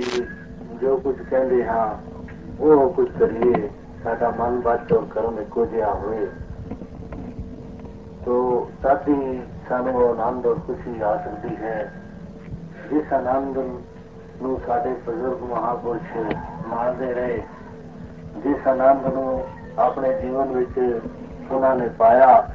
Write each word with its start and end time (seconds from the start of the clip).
ਅਸੀਂ 0.00 0.24
ਜੋ 0.80 0.96
ਕੁਝ 0.96 1.14
ਕਹਿੰਦੇ 1.20 1.64
ਹਾਂ, 1.64 1.86
ਉਹ 2.60 2.88
ਕੁਝ 2.90 3.08
ਕਰੀਏ, 3.18 3.68
ਸਾਡਾ 4.04 4.30
ਮਨ 4.30 4.60
ਬਚ 4.60 4.92
ਔਰ 4.92 5.04
ਕਰਮ 5.10 5.38
ਇੱਕੋ 5.38 5.64
ਜਿਹਾ 5.66 5.92
ਹੋਵੇ 5.94 6.26
ਤੋ 8.24 8.36
ਸਾਡੀ 8.82 9.40
ਸਾਨੂੰ 9.68 10.08
ਆਨੰਦ 10.10 10.46
ਔਰ 10.46 10.58
ਖੁਸ਼ੀ 10.66 11.00
ਆ 11.00 11.16
ਸਕਦੀ 11.16 11.56
ਹੈ। 11.56 11.92
ਜਿਸ 12.90 13.12
ਆਨੰਦ 13.12 13.58
ਨੂੰ 14.42 14.60
ਸਾਡੇ 14.66 14.94
ਬਜ਼ੁਰਗ 15.06 15.42
ਮਹਾਪੁਰਸ਼ 15.50 16.16
ਮਾਣਦੇ 16.66 17.12
ਰਹੇ, 17.14 17.42
ਜਿਸ 18.36 18.66
ਆਨੰਦ 18.68 19.06
ਨੂੰ 19.14 19.44
ਆਪਣੇ 19.78 20.12
ਜੀਵਨ 20.20 20.52
ਵਿੱਚ 20.52 20.78
ਉਹਨਾਂ 21.50 21.74
ਨੇ 21.76 21.88
ਪਾਇਆ, 21.98 22.48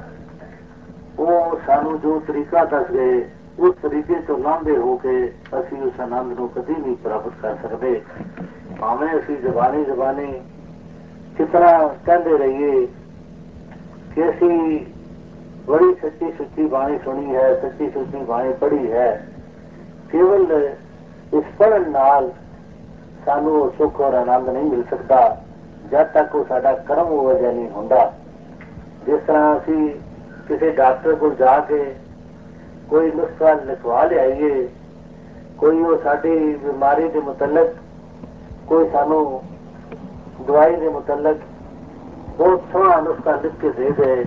ਉਹ 1.20 1.59
ਸਾਨੂੰ 1.68 2.00
ਜੋ 2.02 2.20
ਤਰੀਕਾ 2.27 2.66
ਦੱਸ 2.66 2.91
ਗਏ 2.91 3.23
ਉਸ 3.60 3.76
ਤਰੀਕੇ 3.82 4.16
ਤੋਂ 4.28 4.38
ਲਾਂਭੇ 4.38 4.78
ਹੋ 4.78 4.96
ਕੇ 4.98 5.12
ਅਸੀਂ 5.60 5.82
ਉਸ 5.82 6.00
ਆਨੰਦ 6.02 6.40
ਨੂੰ 6.40 6.50
ਕਦੀ 6.50 6.74
ਨਹੀਂ 6.74 6.96
ਪ੍ਰਾਪਤ 6.96 7.34
ਕਰ 7.42 7.55
ਸਕਦੇ। 7.64 8.02
ਭਾਵੇਂ 8.80 9.08
ਅਸੀਂ 9.20 9.38
ਜ਼ਬਾਨੀ 9.38 9.84
ਜ਼ਬਾਨੀ 9.86 10.31
ਕਿਤਨਾ 11.38 11.72
ਕਹਿੰਦੇ 12.05 12.38
ਰਹੀਏ 12.38 12.86
ਕਿ 14.16 14.30
ਅਸੀਂ 14.30 14.86
ਬੜੀ 15.68 15.94
ਸੱਚੀ 16.02 16.31
ਸੁੱਚੀ 16.31 16.66
ਬਾਣੀ 16.66 16.98
ਸੁਣੀ 17.05 17.36
ਹੈ, 17.36 17.54
ਸੱਚੀ 17.62 17.90
ਸੁੱਚੀ 17.90 18.23
ਬਾਣੀ 18.23 18.54
ਪੜ੍ਹੀ 18.54 18.91
ਹੈ। 18.91 19.28
ਕੇਵਲ 20.09 20.52
ਇਸ 21.34 21.44
ਪੜ੍ਹਨ 21.59 21.90
ਨਾਲ 21.92 22.31
ਸਾਨੂੰ 23.26 23.53
ਉਹ 23.62 23.72
ਸੁੱਖ 23.78 24.02
ਔਰ 24.02 24.14
ਆਨੰਦ 24.14 24.50
ਨਹੀਂ 24.50 24.64
ਮਿਲ 24.64 24.84
ਸਕਦਾ, 24.84 25.38
ਜਦ 25.92 26.12
ਤੱਕ 26.14 26.36
ਉਹ 26.36 26.45
ਸਾਡਾ 26.45 26.73
ਕਰਮ 26.88 27.08
ਉਹ 27.08 27.26
ਵਜ੍ਹਾ 27.26 27.52
ਨਹੀਂ 27.52 27.70
ਹੁੰਦਾ। 27.70 28.12
ਜਿਸ 29.06 29.22
ਤਰ੍ਹਾਂ 29.28 29.58
ਅਸੀਂ 29.58 29.90
ਕਿਸੇ 30.48 30.72
ਡਾਕਟਰ 30.72 31.16
ਕੋਲ 31.16 31.36
ਜਾ 31.36 31.59
ਕੇ 31.59 31.95
ਕੋਈ 32.91 33.11
ਨੁਸਖਾ 33.11 33.52
ਲਿਖਵਾ 33.66 34.05
ਲਿਆਈਏ 34.05 34.69
ਕੋਈ 35.59 35.83
ਉਹ 35.83 35.97
ਸਾਡੀ 36.05 36.37
ਬਿਮਾਰੀ 36.57 37.09
ਦੇ 37.09 37.20
ਮੁਤਲਕ 37.20 37.75
ਕੋਈ 38.66 38.89
ਸਾਨੂੰ 38.93 39.43
ਦਵਾਈ 40.41 40.77
ਦੇ 40.77 40.89
ਮੁਤਲਕ 40.89 41.41
ਬਹੁਤ 42.39 42.62
ਸੋਹਣਾ 42.73 43.00
ਨੁਸਖਾ 43.00 43.34
ਲਿਖ 43.36 43.53
ਕੇ 43.61 43.70
ਦੇ 43.70 43.91
ਦੇ 43.92 44.25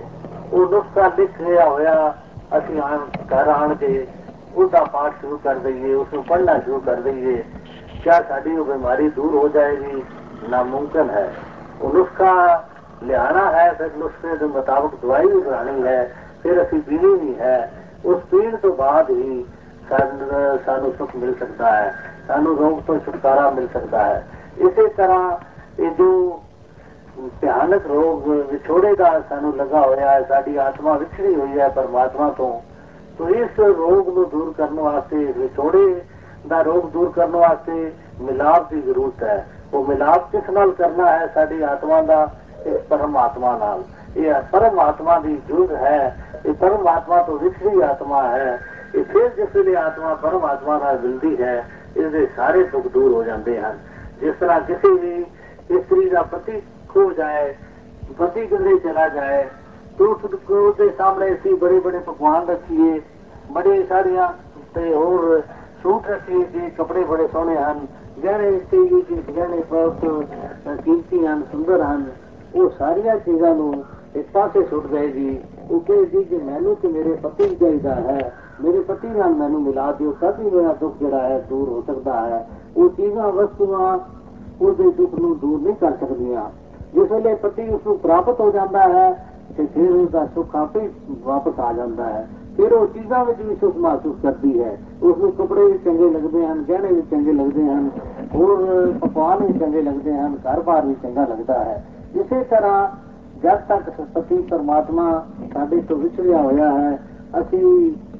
ਉਹ 0.52 0.68
ਨੁਸਖਾ 0.70 1.10
ਲਿਖ 1.18 1.40
ਰਿਹਾ 1.40 1.64
ਹੋਇਆ 1.64 2.14
ਅਸੀਂ 2.58 2.80
ਆਣ 2.80 2.98
ਘਰ 3.32 3.48
ਆਣ 3.48 3.74
ਕੇ 3.74 4.06
ਉਹਦਾ 4.54 4.84
ਪਾਠ 4.84 5.20
ਸ਼ੁਰੂ 5.20 5.38
ਕਰ 5.38 5.54
ਦਈਏ 5.58 5.94
ਉਸ 5.94 6.12
ਨੂੰ 6.14 6.22
ਪੜ੍ਹਨਾ 6.24 6.58
ਸ਼ੁਰੂ 6.58 6.80
ਕਰ 6.80 7.00
ਦਈਏ 7.00 7.42
ਕਿਆ 8.02 8.20
ਸਾਡੀ 8.28 8.56
ਉਹ 8.56 8.64
ਬਿਮਾਰੀ 8.64 9.08
ਦੂਰ 9.08 9.34
ਹੋ 9.34 9.48
ਜਾਏਗੀ 9.48 10.02
ਨਾਮੁਮਕਿਨ 10.50 11.10
ਹੈ 11.10 11.30
ਉਹ 11.80 11.92
ਨੁਸਖਾ 11.94 12.34
ਲਿਆਣਾ 13.02 13.50
ਹੈ 13.52 13.72
ਫਿਰ 13.72 13.90
ਨੁਸਖੇ 13.96 14.36
ਦੇ 14.36 14.46
ਮੁਤਾਬਕ 14.46 14.94
ਦਵਾਈ 15.02 15.26
ਵੀ 15.26 15.40
ਬਣਾਣੀ 15.40 15.82
ਹੈ 15.82 16.02
ਫਿਰ 16.42 16.62
ਅਸੀਂ 16.62 16.80
ਪੀਣੀ 16.80 17.14
ਵੀ 17.16 17.34
ਹੈ 17.40 17.77
ਉਸ 18.05 18.21
ਪੀਣ 18.31 18.55
ਤੋਂ 18.55 18.75
ਬਾਅਦ 18.75 19.09
ਹੀ 19.09 19.45
ਸਾਨੂੰ 20.65 20.93
ਸੁਖ 20.97 21.15
ਮਿਲ 21.15 21.33
ਸਕਦਾ 21.39 21.71
ਹੈ। 21.71 21.93
ਸਾਨੂੰ 22.27 22.57
ਰੋਗ 22.57 22.79
ਤੋਂ 22.87 22.99
ਛੁਟਕਾਰਾ 22.99 23.49
ਮਿਲ 23.49 23.67
ਸਕਦਾ 23.73 24.03
ਹੈ। 24.03 24.27
ਇਸੇ 24.57 24.87
ਤਰ੍ਹਾਂ 24.87 25.37
ਇਹ 25.79 25.91
ਜੋ 25.91 26.41
ਭਿਆਨਕ 27.41 27.87
ਰੋਗ 27.87 28.27
ਵਿਛੋੜੇ 28.51 28.93
ਦਾ 28.95 29.19
ਸਾਨੂੰ 29.29 29.55
ਲੱਗਾ 29.55 29.81
ਹੋਇਆ 29.81 30.11
ਹੈ, 30.11 30.21
ਸਾਡੀ 30.23 30.55
ਆਤਮਾ 30.57 30.93
ਵਿਛੜੀ 30.97 31.35
ਹੋਈ 31.35 31.59
ਹੈ 31.59 31.67
ਪਰਮਾਤਮਾ 31.69 32.29
ਤੋਂ, 32.29 32.59
ਤੋ 33.17 33.29
ਇਸ 33.29 33.59
ਰੋਗ 33.59 34.09
ਨੂੰ 34.09 34.29
ਦੂਰ 34.29 34.53
ਕਰਨ 34.57 34.79
ਵਾਸਤੇ, 34.79 35.25
ਵਿਛੋੜੇ 35.37 36.01
ਦਾ 36.47 36.61
ਰੋਗ 36.61 36.89
ਦੂਰ 36.89 37.11
ਕਰਨ 37.11 37.31
ਵਾਸਤੇ 37.31 37.91
ਮਿਲਾਪ 38.21 38.69
ਦੀ 38.69 38.81
ਜ਼ਰੂਰਤ 38.81 39.23
ਹੈ। 39.23 39.47
ਉਹ 39.73 39.83
ਮਿਲਾਪ 39.85 40.31
ਕਿਸ 40.31 40.49
ਨਾਲ 40.49 40.71
ਕਰਨਾ 40.71 41.11
ਹੈ? 41.11 41.27
ਸਾਡੀ 41.33 41.61
ਆਤਮਾ 41.61 42.01
ਦਾ 42.01 42.27
ਇਸ 42.65 42.81
ਪਰਮਾਤਮਾ 42.89 43.57
ਨਾਲ। 43.57 43.83
ਇਹ 44.16 44.34
ਪਰਮਾਤਮਾ 44.52 45.18
ਦੀ 45.18 45.36
ਜੁਗ 45.48 45.72
ਹੈ 45.72 46.16
ਇਹ 46.46 46.52
ਪਰਮਾਤਮਾ 46.54 47.22
ਤੋਂ 47.22 47.38
ਵਿਛੜੀ 47.38 47.80
ਆਤਮਾ 47.80 48.22
ਹੈ 48.28 48.58
ਇਹ 48.94 49.04
ਫਿਰ 49.04 49.28
ਜਿਸ 49.28 49.56
ਵੇਲੇ 49.56 49.76
ਆਤਮਾ 49.76 50.14
ਪਰਮਾਤਮਾ 50.14 50.78
ਨਾਲ 50.78 50.98
ਮਿਲਦੀ 50.98 51.42
ਹੈ 51.42 51.56
ਇਹਦੇ 51.96 52.26
ਸਾਰੇ 52.36 52.62
ਦੁੱਖ 52.64 52.86
ਦੂਰ 52.88 53.12
ਹੋ 53.12 53.22
ਜਾਂਦੇ 53.24 53.60
ਹਨ 53.60 53.78
ਜਿਸ 54.20 54.34
ਤਰ੍ਹਾਂ 54.40 54.60
ਕਿਸੇ 54.60 54.92
ਵੀ 54.92 55.24
ਇਸਤਰੀ 55.70 56.08
ਦਾ 56.08 56.22
ਪਤੀ 56.22 56.60
ਖੋ 56.88 57.10
ਜਾਏ 57.12 57.54
ਪਤੀ 58.18 58.46
ਕਿਧਰੇ 58.46 58.78
ਚਲਾ 58.78 59.08
ਜਾਏ 59.08 59.44
तो 59.96 60.06
उसके 60.10 60.88
सामने 60.92 61.32
ਅਸੀਂ 61.34 61.54
ਬੜੇ 61.54 61.78
ਬੜੇ 61.80 61.98
ਪਕਵਾਨ 61.98 62.46
ਰੱਖੀਏ 62.46 63.00
ਬੜੇ 63.50 63.82
ਸਾਰੀਆਂ 63.82 64.28
ਤੇ 64.74 64.92
ਹੋਰ 64.94 65.42
ਸੂਟ 65.82 66.06
ਰੱਖੀਏ 66.06 66.44
ਜੀ 66.44 66.70
ਕੱਪੜੇ 66.70 67.04
ਬੜੇ 67.04 67.26
ਸੋਹਣੇ 67.26 67.56
ਹਨ 67.56 67.86
ਗਹਿਣੇ 68.24 68.50
ਤੇ 68.70 68.84
ਜੀ 68.86 69.22
ਗਹਿਣੇ 69.28 69.62
ਬਹੁਤ 69.70 70.80
ਕੀਮਤੀ 70.84 71.26
ਹਨ 71.26 71.42
ਸੁੰਦਰ 71.52 71.82
ਹਨ 71.82 72.04
ਉਹ 72.54 72.70
ਸਾਰੀਆਂ 72.78 73.16
ਚੀਜ਼ਾਂ 73.18 73.54
ਨੂੰ 73.54 73.72
ਇੱਕ 74.15 74.27
ਪਾਸੇ 74.33 74.63
ਸੁੱਟ 74.63 74.87
ਗਏ 74.87 75.07
ਜੀ। 75.07 75.39
ਉਹ 75.71 75.79
ਕਹੇ 75.79 76.05
ਜੀ 76.05 76.23
ਕਿ 76.23 76.37
ਮੈਨੂੰ 76.37 76.75
ਤੇ 76.75 76.87
ਮੇਰੇ 76.87 77.13
ਪਤੀ 77.13 77.55
ਚਾਹੀਦਾ 77.55 77.95
ਹੈ, 77.95 78.31
ਮੇਰੇ 78.63 78.79
ਪਤੀ 78.79 79.07
ਨਾਲ 79.07 79.33
ਮੈਨੂੰ 79.35 79.61
ਮਿਲਾ 79.63 79.91
ਦਿਓ 79.91 80.11
ਤਦ 80.21 80.39
ਹੀ 80.39 80.49
ਮੇਰਾ 80.49 80.73
ਦੁੱਖ 80.73 80.97
ਜਿਹੜਾ 80.99 81.19
ਹੈ 81.19 81.45
ਦੂਰ 81.49 81.69
ਹੋ 81.69 81.83
ਸਕਦਾ 81.87 82.21
ਹੈ। 82.21 82.47
ਉਹ 82.77 82.89
ਚੀਜ਼ਾਂ, 82.89 83.31
ਵਸਤੂਆਂ, 83.31 83.97
ਉਹਦੇ 84.61 84.91
ਦੁੱਖ 84.91 85.13
ਨੂੰ 85.13 85.37
ਦੂਰ 85.39 85.61
ਨਹੀਂ 85.61 85.75
ਕਰ 85.75 85.91
ਸਕਦੀਆਂ। 85.91 86.49
ਜਿਸ 86.93 87.11
ਵੇਲੇ 87.11 87.35
ਪਤੀ 87.35 87.67
ਉਸ 87.69 87.81
ਨੂੰ 87.87 87.97
ਪ੍ਰਾਪਤ 87.99 88.39
ਹੋ 88.39 88.51
ਜਾਂਦਾ 88.51 88.87
ਹੈ, 88.87 89.11
ਤੇ 89.57 89.65
ਫਿਰ 89.65 89.91
ਉਹਦਾ 89.91 90.25
ਸੁੱਖ 90.25 90.55
ਆਪੇ 90.55 90.89
ਵਾਪਸ 91.23 91.59
ਆ 91.59 91.73
ਜਾਂਦਾ 91.73 92.05
ਹੈ। 92.05 92.27
ਫਿਰ 92.57 92.73
ਉਹ 92.73 92.87
ਚੀਜ਼ਾਂ 92.87 93.25
ਵਿੱਚ 93.25 93.41
ਵੀ 93.41 93.55
ਸੁੱਖ 93.55 93.77
ਮਹਿਸੂਸ 93.77 94.15
ਕਰਦੀ 94.23 94.61
ਹੈ। 94.63 94.77
ਉਸ 95.03 95.17
ਨੂੰ 95.17 95.31
ਕੱਪੜੇ 95.31 95.65
ਵੀ 95.65 95.77
ਚੰਗੇ 95.77 96.09
ਲੱਗਦੇ 96.09 96.45
ਹਨ, 96.45 96.63
ਗਹਿਣੇ 96.69 96.93
ਵੀ 96.93 97.01
ਚੰਗੇ 97.01 97.31
ਲੱਗਦੇ 97.31 97.63
ਹਨ, 97.63 97.89
ਹੋਰ 98.35 98.93
ਪਕਵਾਨ 99.01 99.45
ਵੀ 99.45 99.59
ਚੰਗੇ 99.59 99.81
ਲੱਗਦੇ 99.81 100.13
ਹਨ, 100.13 100.35
ਘਰ-ਬਾਰ 100.35 100.85
ਵੀ 100.85 100.95
ਚੰਗਾ 101.03 101.25
ਲੱਗਦਾ 101.25 101.63
ਹੈ। 101.63 101.83
ਇਸੇ 102.15 102.43
ਤਰ੍ਹਾਂ 102.43 102.87
ਜਦ 103.43 103.59
ਤੱਕ 103.69 103.89
ਸਤੀ 103.89 104.37
ਪਰਮਾਤਮਾ 104.41 105.11
ਸਾਡੇ 105.53 105.81
ਤੋਂ 105.81 105.97
ਵਿਛੜਿਆ 105.97 106.41
ਹੋਇਆ 106.41 106.69
ਹੈ, 106.71 106.99
ਅਸੀਂ 107.41 107.59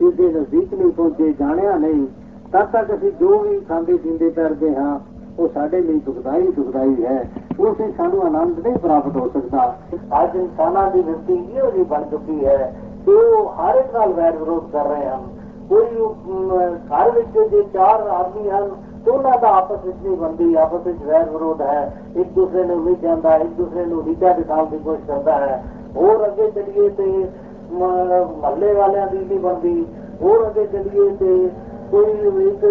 ਇਹਦੇ 0.02 0.28
ਨਜ਼ਦੀਕ 0.30 0.74
ਨਹੀਂ 0.74 0.92
ਪਹੁੰਚੇ, 0.92 1.32
ਜਾਣਿਆ 1.40 1.76
ਨਹੀਂ, 1.78 2.06
ਤਦ 2.52 2.66
ਤੱਕ 2.66 2.94
ਅਸੀਂ 2.96 3.12
ਜੋ 3.12 3.40
ਵੀ 3.40 3.60
ਖਾਂਦੇ 3.60 3.98
ਪੀਂਦੇ 3.98 4.30
ਕਰਦੇ 4.30 4.76
ਹਾਂ, 4.76 5.00
ਉਹ 5.40 5.48
ਸਾਡੇ 5.48 5.82
ਲਈ 5.82 6.00
ਦੁਖਦਾਈ 6.00 6.48
ਦੁਖਦਾਈ 6.48 7.06
ਹੈ। 7.06 7.30
ਉਸ 7.60 7.80
ਵਿੱਚ 7.82 7.96
ਸਾਨੂੰ 7.98 8.22
ਆਨੰਦ 8.24 8.60
ਨਹੀਂ 8.60 8.78
ਪ੍ਰਾਪਤ 8.78 9.16
ਹੋ 9.18 9.28
ਸਕਦਾ। 9.28 9.76
ਅੱਜ 10.24 10.36
ਇਨਸਾਨਾਂ 10.36 10.90
ਦੀ 10.92 11.02
ਵਿਰਤੀ 11.02 11.34
ਇਹੋ 11.34 11.72
ਜਿਹੀ 11.72 11.84
ਬਣ 11.84 12.04
ਚੁੱਕੀ 12.04 12.46
ਹੈ 12.46 12.74
ਕਿ 13.06 13.12
ਉਹ 13.12 13.50
ਹਰ 13.50 13.76
ਇੱਕ 13.76 13.94
ਨਾਲ 13.96 14.14
ਵੈਰ 14.14 14.38
ਵਿਰੋਧ 14.38 14.72
ਕਰ 14.72 14.86
ਰਹੇ 14.86 15.06
ਹਨ। 15.06 15.28
ਕੋਈ 15.70 15.86
ਘਰ 16.92 17.12
ਵਿੱਚ 17.12 17.52
ਜੇ 17.52 17.62
ਚਾਰ 17.64 18.08
ਆਦਮੀ 18.10 18.50
ਹਨ 18.50 18.70
ਤੇ 18.70 18.89
ਉਹਨਾਂ 19.08 19.38
ਦਾ 19.40 19.48
ਆਪਸ 19.48 19.86
ਵਿੱਚ 19.86 19.98
ਨਹੀਂ 20.04 20.18
ਬੰਦੀ 20.18 20.56
ਆਪਸ 20.56 20.88
ਵਿੱਚ 20.88 21.04
ਵੈਰ 21.06 21.30
ਵਿਰੋਧ 21.30 21.62
ਹੈ। 21.62 22.02
ਇੱਕ 22.16 22.30
ਦੂਸਰੇ 22.30 22.64
ਨੂੰ 22.64 22.84
ਨਹੀਂ 22.86 22.96
ਜਾਂਦਾ, 23.02 23.36
ਇੱਕ 23.36 23.50
ਦੂਸਰੇ 23.50 23.86
ਨੂੰ 23.86 24.04
ਨੀਚਾ 24.06 24.34
ਦਿਖਾਉਣ 24.34 24.66
ਦੀ 24.66 24.78
ਕੋਸ਼ਿਸ਼ 24.78 25.08
ਕਰਦਾ 25.08 25.38
ਹੈ। 25.38 25.64
ਹੋਰ 25.96 26.26
ਅੱਗੇ 26.28 26.52
ਚੱਲੀਏ 26.52 26.90
ਤੇ 26.90 27.30
ਮਹੱਲੇ 27.72 28.74
ਵਾਲਿਆਂ 28.74 29.08
ਦੀ 29.08 29.18
ਨਹੀਂ 29.18 29.40
ਬੰਦੀ 29.40 29.86
ਹੋਰ 30.22 30.48
ਅੱਗੇ 30.48 30.66
ਚੱਲੀਏ 30.66 31.10
ਤੇ 31.10 31.50
ਕੋਈ 31.92 32.12
ਇੱਕ 32.48 32.64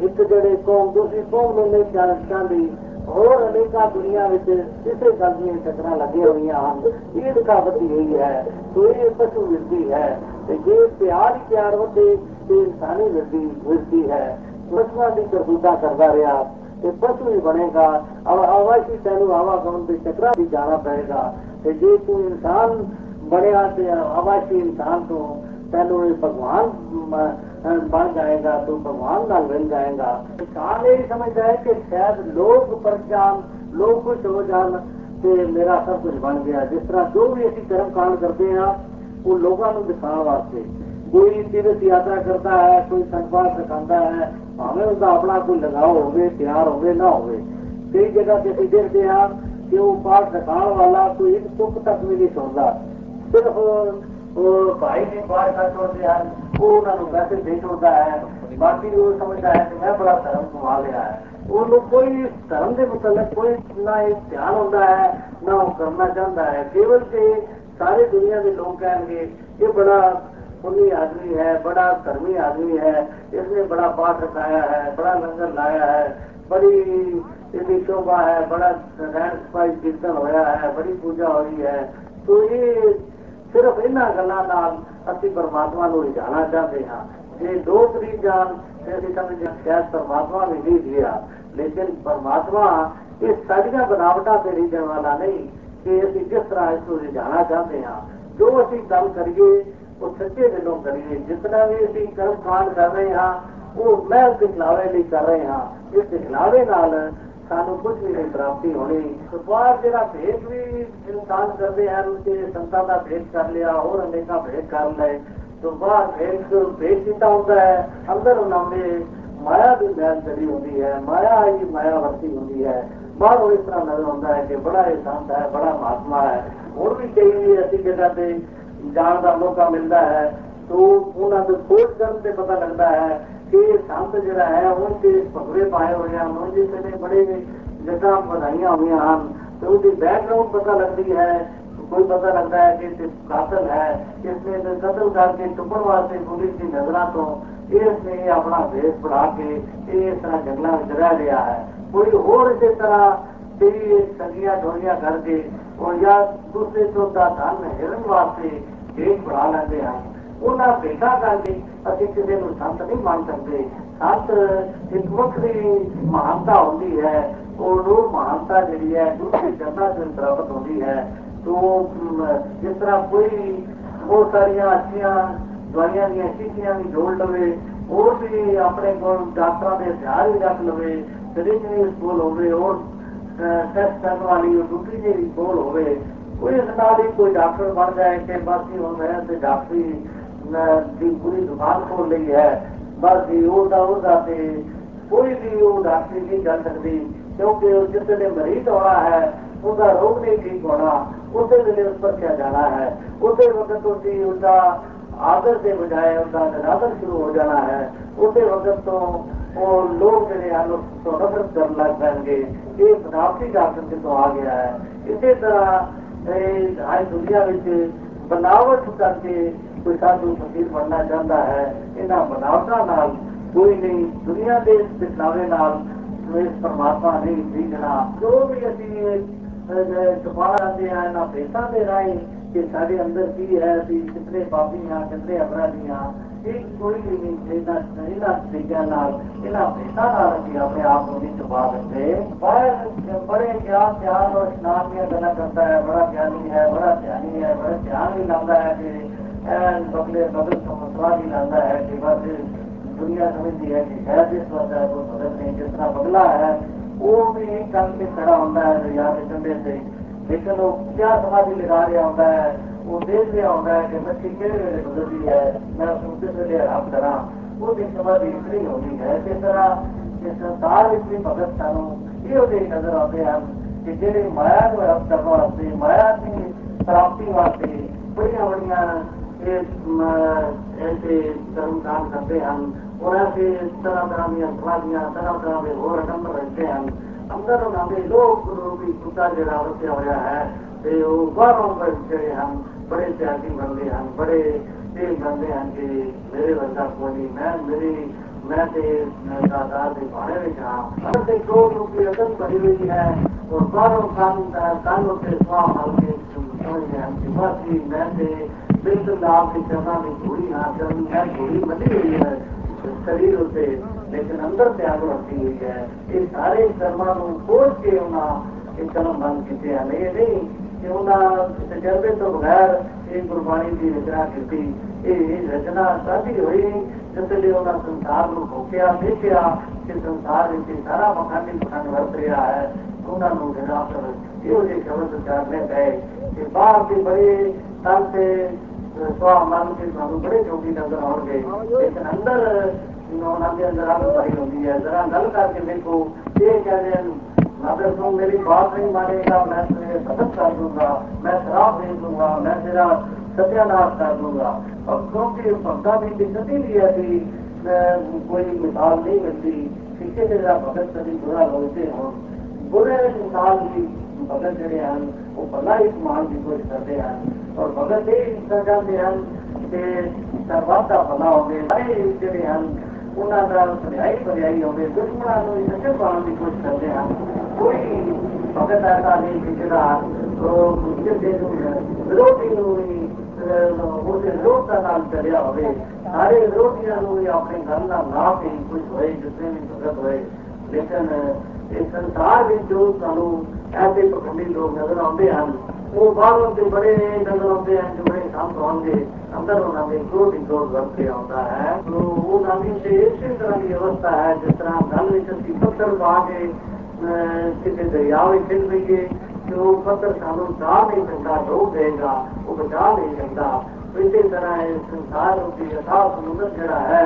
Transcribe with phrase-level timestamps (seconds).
[0.00, 2.70] ਇੱਕ ਜਿਹੜੇ ਕੌਮ, ਦੂਸਰੀ ਕੌਮ ਨੂੰ ਨਹੀਂ ਚਾਹੁੰਦੀ
[3.08, 4.44] ਹੋਰ ਅਨੇਕਾਂ ਦੁਨੀਆ ਵਿੱਚ
[4.84, 6.80] ਕਿਸੇ ਗੱਲ ਦੀਆਂ ਟਕਰਾਂ ਲੱਗੀਆਂ ਹੋਈਆਂ ਹਨ।
[7.16, 10.18] ਇਹ ਦਿਖਾਵਤੀ ਹੋਈ ਹੈ। ਸੋ ਇਹ ਪਸ਼ੂ ਵਿਰਦੀ ਹੈ।
[10.48, 12.16] ਤੇ ਜੇ ਪਿਆਰ ਹੀ ਪਿਆਰ ਵਧੇ,
[12.48, 14.38] ਤੇ ਇਨਸਾਨੀ ਵਿਰਦੀ ਵਿਰਦੀ ਹੈ।
[14.71, 16.43] ਪਸ਼ੂਆਂ ਦੀ ਕਰਤੂਤਾ ਕਰਦਾ ਰਿਹਾ
[16.83, 17.87] ਤੇ ਪਸ਼ੂ ਹੀ ਬਣੇਗਾ
[18.27, 22.83] ਆਵਾਸ਼ੀ ਤੈਨੂੰ ਆਵਾ ਗਾਉਣ ਦੇ ਚੱਕਰਾਂ ਵੀ ਜਾਣਾ ਪਏਗਾ ਤੇ ਜੇ ਤੂੰ ਇਨਸਾਨ
[23.23, 25.25] ਬਣਿਆ ਤੇ ਆਵਾਸ਼ੀ ਇਨਸਾਨ ਤੋਂ
[25.71, 26.71] ਤੈਨੂੰ ਇਹ ਭਗਵਾਨ
[27.89, 33.41] ਬਣ ਜਾਏਗਾ ਤੂੰ ਭਗਵਾਨ ਨਾਲ ਮਿਲ ਜਾਏਗਾ ਇਨਸਾਨ ਇਹ ਸਮਝਦਾ ਹੈ ਕਿ ਸ਼ਾਇਦ ਲੋਕ ਪਰਜਾਨ
[33.73, 34.77] ਲੋਕ ਖੁਸ਼ ਹੋ ਜਾਣ
[35.23, 38.73] ਤੇ ਮੇਰਾ ਸਭ ਕੁਝ ਬਣ ਗਿਆ ਜਿਸ ਤਰ੍ਹਾਂ ਜੋ ਵੀ ਅਸੀਂ ਕਰਮ ਕਾਂਡ ਕਰਦੇ ਹਾਂ
[39.25, 40.63] ਉਹ ਲੋਕਾਂ ਨੂੰ ਦਿਖਾਉਣ ਵਾਸਤੇ
[41.12, 44.26] कोई तीर्थ यात्रा करता है, कोई संकवास रखाता है
[44.60, 47.36] हमें उसका अपना कोई लगाव होवे, प्यार होवे, ना होवे।
[47.92, 49.16] कई जगह जैसे देख दिया
[49.70, 52.70] कि वो पाठ रखाण वाला कोई एक सुख तक भी नहीं छोड़ता।
[53.32, 53.56] सिर्फ़
[54.80, 56.12] भाई ने बाहर का छोड़ दिया
[56.58, 58.20] वो उन्होंने पैसे दे छोड़ता है,
[58.58, 61.14] बाकी वो समझता है कि मैं बड़ा धर्म कमा लिया है।
[61.48, 63.50] वो कोई धर्म के मुतलक कोई
[63.84, 65.06] ना एक ध्यान होता है,
[65.46, 67.40] ना वो करना चाहता है। केवल के
[67.78, 69.20] सारी दुनिया के लोग कहेंगे,
[69.60, 70.00] ये बड़ा
[70.62, 73.02] पुण्य आदमी है, बड़ा धर्मी आदमी है,
[73.34, 76.08] इसने बड़ा पाठ रखाया है, बड़ा लंगर लाया है,
[76.50, 81.82] बड़ी शोभा है, बड़ा रहन सफ़ाई कीर्तन होया है, बड़ी पूजा हो रही है।
[82.26, 82.92] तो ये
[83.52, 84.42] सिर्फ़ इन गलों
[85.08, 87.04] असि परमात्मा को जाना चाहते हाँ।
[87.38, 91.12] जे दो तरीक जान तो असं समझ शायद परमात्मा ने नहीं दिया।
[91.56, 92.64] लेकिन परमात्मा
[93.22, 95.38] ये सारिया बनावटा से रिझन वाला नहीं,
[95.84, 98.00] कि अभी जिस तरह इसको रिझाना चाहते हाँ।
[98.38, 99.48] जो अभी गल करिए
[100.02, 103.34] ਉਹ ਸੱਚੇ ਦਿਲੋਂ ਕਰੀਏ ਜਿਤਨਾ ਵੀ ਅਸੀਂ ਕਰਮ ਕਾਂਡ ਕਰ ਰਹੇ ਹਾਂ,
[103.80, 105.60] ਉਹ ਮਹਿਲ ਦਿਖਲਾਵੇ ਲਈ ਕਰ ਰਹੇ ਹਾਂ।
[105.94, 107.12] ਇਸ ਦਿਖਲਾਵੇ ਨਾਲ
[107.48, 109.14] ਸਾਨੂੰ ਕੁਝ ਵੀ ਨਹੀਂ ਪ੍ਰਾਪਤੀ ਹੋਣੀ।
[109.46, 114.40] ਬਾਹਰ ਜਿਹੜਾ ਭੇਦ ਵੀ ਇਨਸਾਨ ਕਰਦੇ ਹਨ ਕਿ ਸੰਤਾਂ ਦਾ ਭੇਦ ਕਰ ਲਿਆ, ਹੋਰ ਅਨੇਕਾਂ
[114.40, 115.20] ਭੇਦ ਕਰ ਲਏ।
[115.62, 119.04] ਤੋਂ ਬਾਹਰ ਭੇਦ ਭੇਦ ਕੀਤਾ ਹੁੰਦਾ ਹੈ। ਅੰਦਰ ਉਹਨਾਂ ਦੇ
[119.42, 123.86] ਮਾਇਆ ਦੀ ਮੈਲ ਚੜੀ ਹੁੰਦੀ ਹੈ। ਮਾਇਆ ਹੀ ਮਾਇਆ ਵਰਤੀ ਹੁੰਦੀ ਹੈ। ਬਾਹਰੋਂ ਇਸ ਤਰ੍ਹਾਂ
[123.86, 127.76] ਨਜ਼ਰ ਆਉਂਦਾ ਹੈ ਕਿ ਬੜਾ ਇਹ ਸੰਤ ਹੈ, ਬੜਾ ਮਹਾਤਮਾ ਹੈ। ਹੋਰ ਵੀ ਕਈ ਐਸੀ
[127.76, 128.38] ਜਗ੍ਹਾ ਤੇ
[128.93, 130.33] ਜਾਣ ਦਾ ਮੌਕਾ ਮਿਲਦਾ ਹੈ
[130.69, 134.99] ਤੋਂ ਉਹਨਾਂ ਨੂੰ ਖੋਜ ਕਰਨ ਤੇ ਪਤਾ ਲੱਗਦਾ ਹੈ ਕਿ ਇਹ ਸੰਤ ਜਿਹੜਾ ਹੈ ਉਹ
[135.01, 137.25] ਤੇ ਭਗਵੇ ਪਾਏ ਹੋਏ ਹਨ ਉਹ ਜਿਸ ਨੇ ਬੜੇ
[137.85, 139.27] ਜਗ੍ਹਾ ਵਧਾਈਆਂ ਹੋਈਆਂ ਹਨ
[139.61, 141.51] ਤੇ ਉਹਦੀ ਬੈਕਗ੍ਰਾਉਂਡ ਪਤਾ ਲੱਗਦੀ ਹੈ
[141.91, 146.17] ਕੋਈ ਪਤਾ ਲੱਗਦਾ ਹੈ ਕਿ ਇਹ ਕਾਤਲ ਹੈ ਇਸ ਨੇ ਤੇ ਕਤਲ ਕਰਕੇ ਟੁੱਟਣ ਵਾਸਤੇ
[146.17, 147.25] ਪੁਲਿਸ ਦੀ ਨਜ਼ਰਾਂ ਤੋਂ
[147.71, 152.11] ਇਸ ਨੇ ਆਪਣਾ ਵੇਸ ਬਣਾ ਕੇ ਇਹ ਇਸ ਤਰ੍ਹਾਂ ਜੰਗਲਾਂ ਵਿੱਚ ਰਹਿ ਰਿਹਾ ਹੈ ਕੋਈ
[152.11, 153.11] ਹੋਰ ਇਸੇ ਤਰ੍ਹਾਂ
[155.80, 158.60] ਕਈ ਉਹ ਜਾਂ ਦੂਸਰੇ ਤੋਂ ਦਾ ਧਨ ਹਿਰਨ ਵਾਸਤੇ
[158.96, 160.02] ਦੇਖ ਬਣਾ ਲੈਂਦੇ ਹਨ
[160.42, 161.60] ਉਹਨਾਂ ਭੇਟਾ ਕਰਕੇ
[161.92, 163.64] ਅਸੀਂ ਕਿਸੇ ਨੂੰ ਸੰਤ ਨਹੀਂ ਮੰਨ ਸਕਦੇ।
[164.00, 164.30] ਸੰਤ
[164.96, 170.82] ਇੱਕ ਵੱਖਰੀ ਮਹਾਨਤਾ ਹੁੰਦੀ ਹੈ ਉਹ ਨੂੰ ਮਹਾਨਤਾ ਜਿਹੜੀ ਹੈ, ਦੂਸਰੇ ਜਨਤਾ ਤੋਂ ਪ੍ਰਾਪਤ ਹੁੰਦੀ
[170.82, 171.88] ਹੈ। ਤੋਂ
[172.62, 173.28] ਜਿਸ ਤਰ੍ਹਾਂ ਕੋਈ
[174.06, 175.14] ਬਹੁਤ ਸਾਰੀਆਂ ਅੱਛੀਆਂ
[175.72, 177.58] ਦਵਾਈਆਂ ਦੀਆਂ ਸ਼ੀਸ਼ੀਆਂ ਵੀ ਜੋੜ ਲਵੇ,
[177.90, 181.04] ਹੋਰ ਵੀ ਆਪਣੇ ਕੋਲ ਡਾਕਟਰਾਂ ਦੇ ਹਥਿਆਰ ਵੀ ਰੱਖ ਲਵੇ
[181.34, 182.80] ਸਰੀਰ ਵੀ ਕੋਲ ਹੋਵੇ ਹੋਰ
[183.38, 185.96] ਟੈਸਟ ਕਰਨ ਵਾਲੀ ਉਹ ਦੂਸਰੀ ਜਿਹੜੀ ਕੋਲ ਹੋਵੇ,
[186.40, 189.82] ਕੋਈ ਇਸ ਨਾਲ ਹੀ ਕੋਈ ਡਾਕਟਰ ਬਣ ਜਾਏ ਕਿ ਬਸ ਹੀ ਹੁਣ ਮੈਂ ਤੇ ਡਾਕਟਰੀ
[190.98, 192.70] ਦੀ ਪੂਰੀ ਦੁਕਾਨ ਖੋਲ ਲਈ ਹੈ,
[193.00, 194.62] ਬਸ ਹੀ ਉਹਦਾ ਉਹਦਾ ਤੇ
[195.10, 196.98] ਕੋਈ ਵੀ ਉਹ ਡਾਕਟਰੀ ਨਹੀਂ ਕਰ ਸਕਦੀ,
[197.36, 199.32] ਕਿਉਂਕਿ ਉਹ ਜਿਸ ਵੇਲੇ ਮਰੀਜ਼ ਆਉਣਾ ਹੈ,
[199.64, 202.96] ਉਹਦਾ ਰੋਗ ਨਹੀਂ ਠੀਕ ਹੋਣਾ ਉਸੇ ਵੇਲੇ ਉਸ ਪਰ ਕਿਆ ਜਾਣਾ ਹੈ?
[203.22, 204.82] ਉਸੇ ਵਕਤ ਤੁਸੀਂ ਉਹਦਾ
[205.28, 209.00] ਆਦਰ ਦੇ ਬਜਾਏ ਉਹਦਾ ਨਿਰਾਦਰ ਸ਼ੁਰੂ ਹੋ ਜਾਣਾ ਹੈ ਉਸੇ ਵਕਤ ਤੋਂ
[209.55, 212.35] ਉਹ ਲੋਕ ਜਿਹੜੇ ਹਨ ਉਸ ਤੋਂ ਨਫ਼ਰਤ ਕਰਨ ਲੱਗ ਪੈਣਗੇ
[212.79, 215.81] ਇਹ ਬਨਾਵਟੀ ਡਾਕਟਰ ਕਿਤੋਂ ਆ ਗਿਆ ਹੈ ਇਸੇ ਤਰ੍ਹਾਂ
[216.29, 217.91] ਇਹ ਅੱਜ ਦੁਨੀਆ ਵਿੱਚ
[218.29, 219.51] ਬਨਾਵਟ ਕਰਕੇ
[219.85, 223.15] ਕੋਈ ਸਾਧੂ ਫਕੀਰ ਬਣਨਾ ਚਾਹੁੰਦਾ ਹੈ ਇਹਨਾਂ ਬਨਾਵਟਾਂ ਨਾਲ
[223.53, 225.81] ਕੋਈ ਨਹੀਂ ਦੁਨੀਆ ਦੇ ਦਿਖਾਵੇ ਨਾਲ
[226.37, 229.19] ਇਸ ਪਰਮਾਤਮਾ ਨਹੀਂ ਦੀਜਣਾ ਜੋ ਵੀ ਅਸੀਂ
[230.23, 232.17] ਚੁਪਾ ਲੈਂਦੇ ਆ ਇਹਨਾਂ ਭੇਸਾਂ ਦੇ ਰਾਹੀਂ
[232.53, 236.11] ਕਿ ਸਾਡੇ ਅੰਦਰ ਕੀ ਹੈ ਅਸੀਂ ਕਿੰਨੇ ਪਾਪੀ ਹਾਂ ਕਿੰਨੇ ਅਪਰਾਧੀ ਹਾਂ
[236.46, 238.98] એક કોઈની જેના શરીરના જગ્યાના
[239.46, 242.04] એના ભેટાના નથી આપણે આપણને છુપાવ છે
[242.40, 242.66] पर
[243.28, 247.50] बड़े ज्ञान ध्यान और स्नान में गला करता है, बड़ा ज्ञानी है, बड़ा ध्यानी है,
[247.54, 248.90] बड़ा ध्यान भी लाता है कि
[249.92, 252.22] बगले बगल का मसला भी लाता है कि बस
[253.00, 256.50] दुनिया समझती है कि शायद इस बंदा है वो बदल नहीं जितना बगला है,
[256.98, 259.74] वो भी एक टंग पे खड़ा होता है दरिया के कंधे से।
[260.30, 262.48] लेकिन वो क्या समाधि लगा रहा होता है
[262.87, 264.29] ਲੇਕਿਨ ਉਹ ਕਿਆ ਸਮਾਧੀ ਲਗਾ ਰਿਹਾ ਹੁੰਦਾ ਹੈ ਉਹ ਦੇਖ ਰਿਹਾ ਹੁੰਦਾ ਹੈ ਕਿ ਮੱਛੀ
[264.29, 267.19] ਕਿਹੜੇ ਵੇਲੇ ਗੁਜ਼ਰਦੀ ਹੈ ਮੈਂ ਉਸ ਨੂੰ ਕਿਸ ਵੇਲੇ ਆਰਾਮ ਕਰਾਂ
[267.61, 269.75] ਉਹਦੀ ਸਮਾਧੀ ਇਤਨੀ ਹੁੰਦੀ ਹੈ ਇਸ ਤਰ੍ਹਾਂ
[270.23, 273.41] ਕਿ ਸੰਸਾਰ ਵਿੱਚ ਵੀ ਭਗਤ ਸਾਨੂੰ ਇਹ ਉਹਦੇ ਨਜ਼ਰ ਆਉਂਦੇ ਹਨ
[273.85, 276.53] ਕਿ ਜਿਹੜੇ ਮਾਇਆ ਨੂੰ ਰੱਬ ਕਰਨ ਵਾਸਤੇ ਮਾਇਆ ਦੀ
[276.85, 279.03] ਪ੍ਰਾਪਤੀ ਵਾਸਤੇ ਬੜੀਆਂ ਬੜੀਆਂ
[279.45, 279.53] ਇਹ
[280.83, 282.71] ਐਸੇ ਕਰਮ ਕਾਂਡ ਕਰਦੇ ਹਨ
[283.03, 286.87] ਔਰ ਐਸੇ ਤਰ੍ਹਾਂ ਤਰ੍ਹਾਂ ਦੀਆਂ ਸਮਾਧੀਆਂ ਤਰ੍ਹਾਂ ਤਰ੍ਹਾਂ ਦੇ ਹੋਰ ਅਡੰਬਰ ਰਹਿੰਦੇ ਹਨ
[287.35, 290.51] ਅੰਦਰ ਉਹਨਾਂ ਦੇ ਲੋਕ ਰੂਪੀ ਕੁੱਤਾ ਜਿਹੜਾ ਵਸਿਆ ਹੋਇਆ ਹੈ
[290.83, 294.40] ਤੇ ਉਹ ਬਾਹਰੋਂ ਜਿਹੜੇ ਹਨ बड़े त्यागी बंदे हैं, बड़े
[294.94, 295.86] तीन बंदे हैं कि
[296.32, 297.94] मेरे बंदा कोनी मैं मेरी,
[298.48, 298.82] मैं ते
[299.46, 303.08] दादार दे भाड़े में जा अगर ते दो रूपी रकम भरी हुई है,
[303.48, 304.40] और बारह कान
[304.84, 308.28] कानों के स्वाम हल के समझ गए हम कि बस ही मैं ते
[308.84, 312.32] बिल्कुल तो आपकी चरणा में धूड़ी ना हाँ, चल मैं धूड़ी बनी हुई है
[313.06, 313.66] शरीर होते
[314.10, 315.78] लेकिन अंदर त्याग रखी हुई है।
[316.10, 318.24] ये सारे कर्मा को खोज के होना
[318.80, 320.40] एक कर्म बंद किए नहीं।
[320.77, 324.73] ਹਨ ਇਹ ਨਹੀਂ ਕਿ ਉਹਨਾਂ ਤਜਰਬੇ ਤੋਂ ਬਗੈਰ ਇਹ ਗੁਰਬਾਣੀ ਦੀ ਰਚਨਾ ਕੀਤੀ
[325.05, 326.61] ਇਹ ਰਚਨਾ ਸਾਡੀ ਹੋਈ
[327.15, 332.45] ਜਿਸ ਲਈ ਉਹਨਾਂ ਸੰਸਾਰ ਨੂੰ ਭੋਗਿਆ ਦੇਖਿਆ ਕਿ ਸੰਸਾਰ ਵਿੱਚ ਸਾਰਾ ਮਖਾਨੀ ਮਖਾਨ ਵਰਤ ਰਿਹਾ
[332.45, 332.73] ਹੈ
[333.07, 334.13] ਉਹਨਾਂ ਨੂੰ ਨਿਰਾਸ਼ਰ
[334.45, 335.91] ਇਹੋ ਜਿਹੇ ਸ਼ਬਦ ਚਾਰਨੇ ਪਏ
[336.35, 337.53] ਕਿ ਬਾਹਰ ਦੀ ਬੜੀ
[337.83, 338.49] ਤਨ ਤੇ
[339.19, 341.43] ਸਵਾਹ ਮੰਨ ਕੇ ਤੁਹਾਨੂੰ ਬੜੇ ਜੋਗੀ ਨਜ਼ਰ ਆਉਣਗੇ
[341.79, 342.71] ਲੇਕਿਨ ਅੰਦਰ
[343.23, 346.07] ਉਹਨਾਂ ਦੇ ਅੰਦਰ ਅੱਗ ਭਰੀ ਹੁੰਦੀ ਹੈ ਜ਼ਰਾ ਗੱਲ ਕਰਕੇ ਦੇਖੋ
[346.41, 347.11] ਇਹ ਕਹਿੰਦੇ ਹਨ
[347.64, 350.88] अगर तुम मेरी बात नहीं मानेगा, मैं तुझे खत्म कर दूँगा,
[351.24, 352.86] मैं शराब दे दूँगा, मैं तेरा
[353.36, 354.50] सत्यानाश कर दूँगा।
[354.88, 357.18] और क्योंकि भक्ता की दिक्कत ही नहीं ऐसी
[358.28, 359.52] कोई मिसाल नहीं मिलती,
[359.98, 362.14] किसी ने भगत कभी बुरा लोगते हो।
[362.70, 363.82] बुरे इंसान की
[364.28, 368.62] भगत जड़े हैं, वो भला ही कमान की कोशिश करते हैं। और भगत ये इतना
[368.62, 369.12] चाहते हैं
[369.60, 369.80] कि
[370.44, 371.60] सर्वात का भला होवे
[372.20, 372.87] जड़े हैं।
[373.18, 377.06] ਉਹਨਾਂ ਦਾ ਭਲਾਈ ਭਲਾਈ ਹੋਵੇ ਦੁਸ਼ਮਣਾਂ ਨੂੰ ਨਸ਼ਰ ਪਾਉਣ ਦੀ ਕੋਸ਼ਿਸ਼ ਕਰਦੇ ਹਾਂ।
[377.58, 378.12] ਕੋਈ
[378.56, 380.00] ਭਗਤ ਐਸਾ ਨਹੀਂ ਕਿ ਜਿਹੜਾ
[380.40, 381.50] ਉਹ ਮੁਸ਼ਕਿਲ ਦੇ ਨੂੰ
[382.08, 383.08] ਵਿਰੋਧੀ ਨੂੰ ਵੀ
[383.82, 388.50] ਉਹਦੇ ਵਿਰੋਧ ਦਾ ਨਾਲ ਚੜਿਆ ਹੋਵੇ। ਸਾਰੇ ਵਿਰੋਧੀਆਂ ਨੂੰ ਵੀ ਆਪਣੀ ਗੱਲ ਦਾ ਨਾ ਵੀ
[388.70, 390.24] ਕੁਝ ਹੋਏ ਜਿਸਨੇ ਵੀ ਭਗਤ ਹੋਏ।
[390.70, 391.08] ਲੇਕਿਨ
[391.70, 393.44] ਇਹ ਸੰਸਾਰ ਵਿੱਚ ਜੋ ਸਾਨੂੰ
[393.76, 395.52] ਐਸੇ ਪਖੰਡੀ ਲੋਕ ਨਜ਼ਰ ਆਉਂਦੇ ਹਨ
[395.90, 398.96] Through all of the body, none of the antibody comes on the
[399.28, 403.28] अंदर होना भी जो निचोड़ गर्भ से होता है। तो वो नानी से एक से
[403.38, 406.42] तरह की व्यवस्था है जिस तरह नानी से दीपक कर आगे
[407.64, 409.02] किसी दरिया में खिल रही है
[409.48, 412.12] जो पत्थर कानून डाल नहीं सकता रोक देगा
[412.46, 413.48] वो बचा नहीं सकता।
[413.92, 413.98] तो
[414.30, 414.54] तरह
[414.88, 415.34] संसार
[416.16, 417.02] समुद्र जड़ा है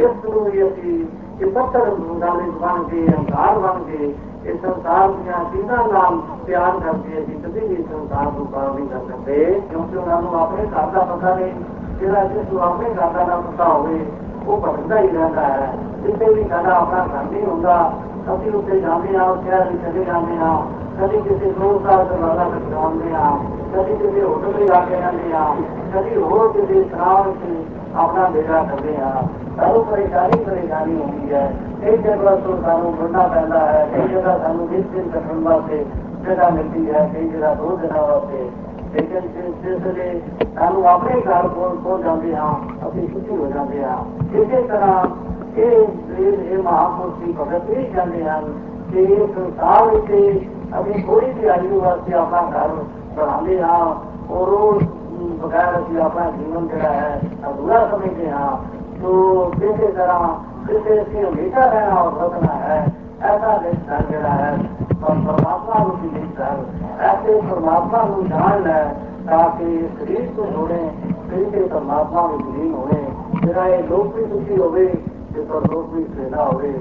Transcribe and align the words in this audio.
इस 0.00 1.48
पत्थर 1.54 1.84
बन 2.62 2.82
के 2.90 3.00
अंधार 3.14 3.58
बन 3.58 3.76
के 3.88 4.00
ਹੰਕਾਰ 4.48 4.72
ਸੰਸਾਰ 4.72 5.08
ਦੀਆਂ 5.08 5.44
ਚੀਜ਼ਾਂ 5.44 5.76
ਨਾਲ 5.92 6.20
ਪਿਆਰ 6.46 6.78
ਕਰਕੇ 6.80 7.22
ਅਸੀਂ 7.22 7.34
ਕਦੇ 7.40 7.60
ਵੀ 7.60 7.76
ਸੰਸਾਰ 7.76 8.24
ਨੂੰ 8.24 8.46
ਪਾਰ 8.46 8.72
ਨਹੀਂ 8.74 8.88
ਕਰ 8.88 8.98
ਸਕਦੇ, 8.98 9.60
ਕਿਉਂਕਿ 9.70 9.96
ਉਹਨਾਂ 9.96 10.22
ਨੂੰ 10.22 10.40
ਆਪਣੇ 10.40 10.66
ਘਰ 10.66 10.86
ਦਾ 10.86 11.00
ਪਤਾ 11.00 11.34
ਨਹੀਂ, 11.34 11.52
ਜਿਹੜਾ 12.00 12.24
ਜਿਸ 12.24 12.52
ਨੂੰ 12.52 12.62
ਆਪਣੇ 12.62 12.90
ਘਰ 12.90 13.10
ਦਾ 13.10 13.24
ਨਾ 13.24 13.36
ਪਤਾ 13.36 13.64
ਹੋਵੇ, 13.64 14.06
ਉਹ 14.46 14.60
ਭਟਕਦਾ 14.60 15.00
ਹੀ 15.00 15.08
ਰਹਿੰਦਾ 15.08 15.40
ਹੈ। 15.40 15.72
ਜਿੱਥੇ 16.02 16.32
ਵੀ 16.34 16.48
ਸਾਡਾ 16.48 16.72
ਆਪਣਾ 16.72 17.06
ਘਰ 17.06 17.30
ਨਹੀਂ 17.32 17.46
ਹੁੰਦਾ, 17.46 17.92
ਅਸੀਂ 18.34 18.52
ਉੱਥੇ 18.52 18.80
ਜਾਂਦੇ 18.80 19.16
ਹਾਂ 19.16 19.24
ਉਸ 19.24 19.42
ਸ਼ਹਿਰ 19.42 19.70
ਵਿੱਚ 19.70 19.82
ਚਲੇ 19.82 20.04
ਜਾਂਦੇ 20.04 20.36
ਹਾਂ, 20.36 20.56
ਕਦੀ 21.00 21.20
ਕਿਸੇ 21.20 21.50
ਦੋਸਤ 21.50 21.86
ਦਾ 21.86 22.04
ਦਰਵਾਜ਼ਾ 22.04 22.44
ਖਟਕਾਉਂਦੇ 22.44 23.14
ਹਾਂ, 23.14 23.38
ਕਦੀ 23.76 23.96
ਕਿਸੇ 23.96 24.22
ਹੋਟਲ 24.22 24.52
ਤੇ 24.52 24.66
ਜਾ 24.66 24.80
ਕੇ 24.80 24.96
ਰਹਿੰਦੇ 24.96 25.32
ਹਾਂ, 25.32 25.56
ਕਦੀ 25.94 26.16
ਹੋਰ 26.16 26.52
ਕਿਸੇ 26.52 26.82
ਥਾਂ 26.82 27.24
ਵਿੱਚ 27.24 27.66
ਆਪਣਾ 27.96 28.28
ਡੇਰਾ 28.28 28.62
ਕਰਦੇ 28.62 28.96
ਹਾਂ। 28.96 29.22
ਸਾਨੂੰ 29.56 29.84
ਪਰੇਸ਼ਾਨੀ 29.84 30.44
ਪਰੇਸ਼ਾਨੀ 30.44 31.02
ਹੁੰਦੀ 31.02 31.34
ਹੈ। 31.34 31.69
ਕਈ 31.81 31.97
ਜਗ੍ਹਾ 31.97 32.35
ਤੋਂ 32.35 32.57
ਸਾਨੂੰ 32.61 32.93
ਮੁੜਨਾ 32.93 33.27
ਪੈਂਦਾ 33.27 33.59
ਹੈ 33.65 33.87
ਕਈ 33.93 34.07
ਜਗ੍ਹਾ 34.07 34.37
ਸਾਨੂੰ 34.37 34.67
ਜਿਸ 34.69 34.85
ਦਿਨ 34.85 35.09
ਕੱਟਣ 35.09 35.39
ਵਾਸਤੇ 35.39 35.83
ਜਗ੍ਹਾ 36.25 36.49
ਮਿਲਦੀ 36.49 36.91
ਹੈ 36.91 37.09
ਕਈ 37.13 37.27
ਜਗ੍ਹਾ 37.29 37.53
ਦੋ 37.53 37.75
ਦਿਨਾਂ 37.75 38.01
ਵਾਸਤੇ 38.01 38.49
ਲੇਕਿਨ 38.93 39.27
ਜਿਸ 39.27 39.55
ਜਿਸ 39.63 39.81
ਵੇਲੇ 39.83 40.21
ਸਾਨੂੰ 40.55 40.87
ਆਪਣੇ 40.87 41.21
ਘਰ 41.21 41.47
ਕੋਲ 41.47 41.77
ਪਹੁੰਚ 41.77 42.03
ਜਾਂਦੇ 42.03 42.35
ਹਾਂ 42.35 42.53
ਅਸੀਂ 42.87 43.07
ਖੁਸ਼ੀ 43.07 43.37
ਹੋ 43.37 43.47
ਜਾਂਦੇ 43.47 43.83
ਹਾਂ 43.83 43.97
ਇਸੇ 44.33 44.61
ਤਰ੍ਹਾਂ 44.63 45.03
ਇਹ 45.57 45.61
ਇਹ 45.61 46.51
ਇਹ 46.51 46.57
ਮਹਾਪੁਰਸ਼ 46.57 47.19
ਦੀ 47.19 47.33
ਭਗਤ 47.33 47.69
ਇਹ 47.69 47.85
ਕਹਿੰਦੇ 47.93 48.23
ਹਨ 48.23 48.53
ਕਿ 48.91 48.99
ਇਹ 48.99 49.27
ਸੰਸਾਰ 49.35 49.85
ਵਿੱਚ 49.85 50.11
ਅਸੀਂ 50.79 51.03
ਥੋੜੀ 51.05 51.31
ਜਿਹੀ 51.33 51.47
ਆਯੂ 51.47 51.79
ਵਾਸਤੇ 51.81 52.13
ਆਪਣਾ 52.13 52.41
ਘਰ 52.51 52.75
ਬਣਾਉਂਦੇ 53.15 53.61
ਹਾਂ 53.61 53.85
ਔਰ 54.31 54.47
ਉਹ 54.49 54.79
ਬਗੈਰ 55.41 55.79
ਅਸੀਂ 55.79 55.99
ਆਪਣਾ 56.01 56.29
ਜੀਵਨ 56.31 56.67
ਜਿਹੜਾ 56.67 56.91
ਹੈ 56.91 57.21
ਅਧੂਰਾ 57.49 57.85
ਸਮਝਦੇ 57.91 58.29
ਹਾਂ 58.29 58.57
ਤੋ 59.01 59.13
ਕਿਸੇ 59.59 59.91
ਤਰ੍ਹਾਂ 59.91 60.27
ਕਿਸੇ 60.70 61.02
ਅਸੀਂ 61.02 61.24
ਹਮੇਸ਼ਾ 61.24 61.64
ਰਹਿਣਾ 61.66 61.94
ਔਰ 61.94 62.12
ਰੁਕਣਾ 62.22 62.54
ਹੈ, 62.54 62.86
ਐਸਾ 63.22 63.56
ਵਿਚਾਰ 63.56 64.02
ਜਿਹੜਾ 64.10 64.28
ਹੈ 64.28 64.58
ਪਰ 65.02 65.14
ਪਰਮਾਤਮਾ 65.26 65.78
ਨੂੰ 65.78 65.96
ਵੀ 65.96 66.08
ਵਿਚਾਰ 66.08 66.56
ਐਸੇ 67.00 67.40
ਪਰਮਾਤਮਾ 67.40 68.02
ਨੂੰ 68.04 68.28
ਜਾਣ 68.28 68.62
ਲੈ, 68.62 68.82
ਤਾਂ 69.26 69.48
ਕਿ 69.50 69.88
ਸਰੀਰ 69.98 70.28
ਤੋਂ 70.36 70.46
ਜੁੜੇ 70.46 70.90
ਸਰੀਰ 71.30 71.50
ਕੇ 71.50 71.62
ਪਰਮਾਤਮਾ 71.62 72.26
ਵਿੱਚ 72.26 72.56
ਲੀਨ 72.56 72.72
ਹੋਵੇ 72.74 73.02
ਜਿਹੜਾ 73.42 73.66
ਇਹ 73.66 73.84
ਲੋਕ 73.84 74.14
ਵੀ 74.16 74.24
ਸੁਖੀ 74.24 74.56
ਹੋਵੇ, 74.56 74.86
ਤੇ 75.34 75.40
ਪਰ 75.40 75.70
ਲੋਕ 75.70 75.94
ਵੀ 75.94 76.04
ਸੇਨਾ 76.04 76.44
ਹੋਵੇ। 76.44 76.72